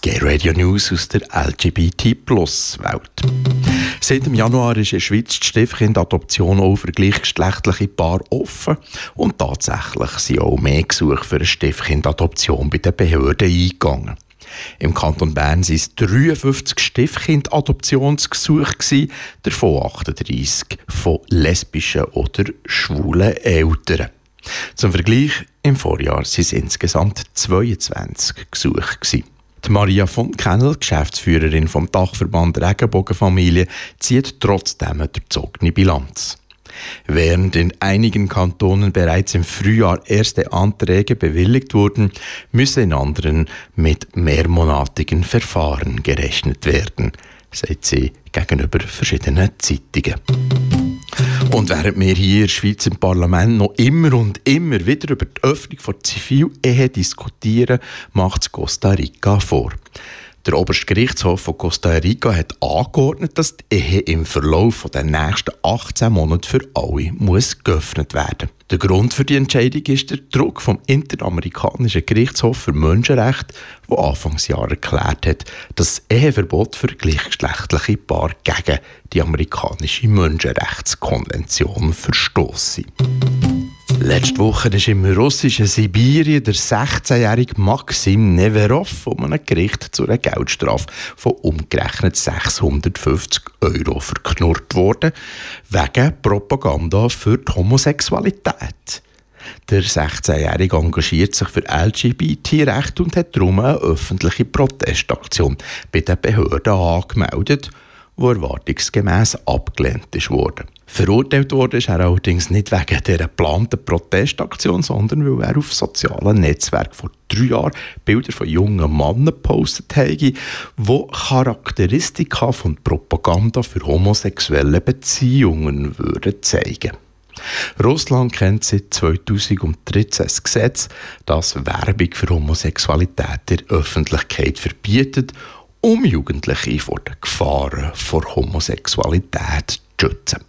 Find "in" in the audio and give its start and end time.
4.92-4.98, 37.54-37.74, 42.80-42.94, 52.36-52.42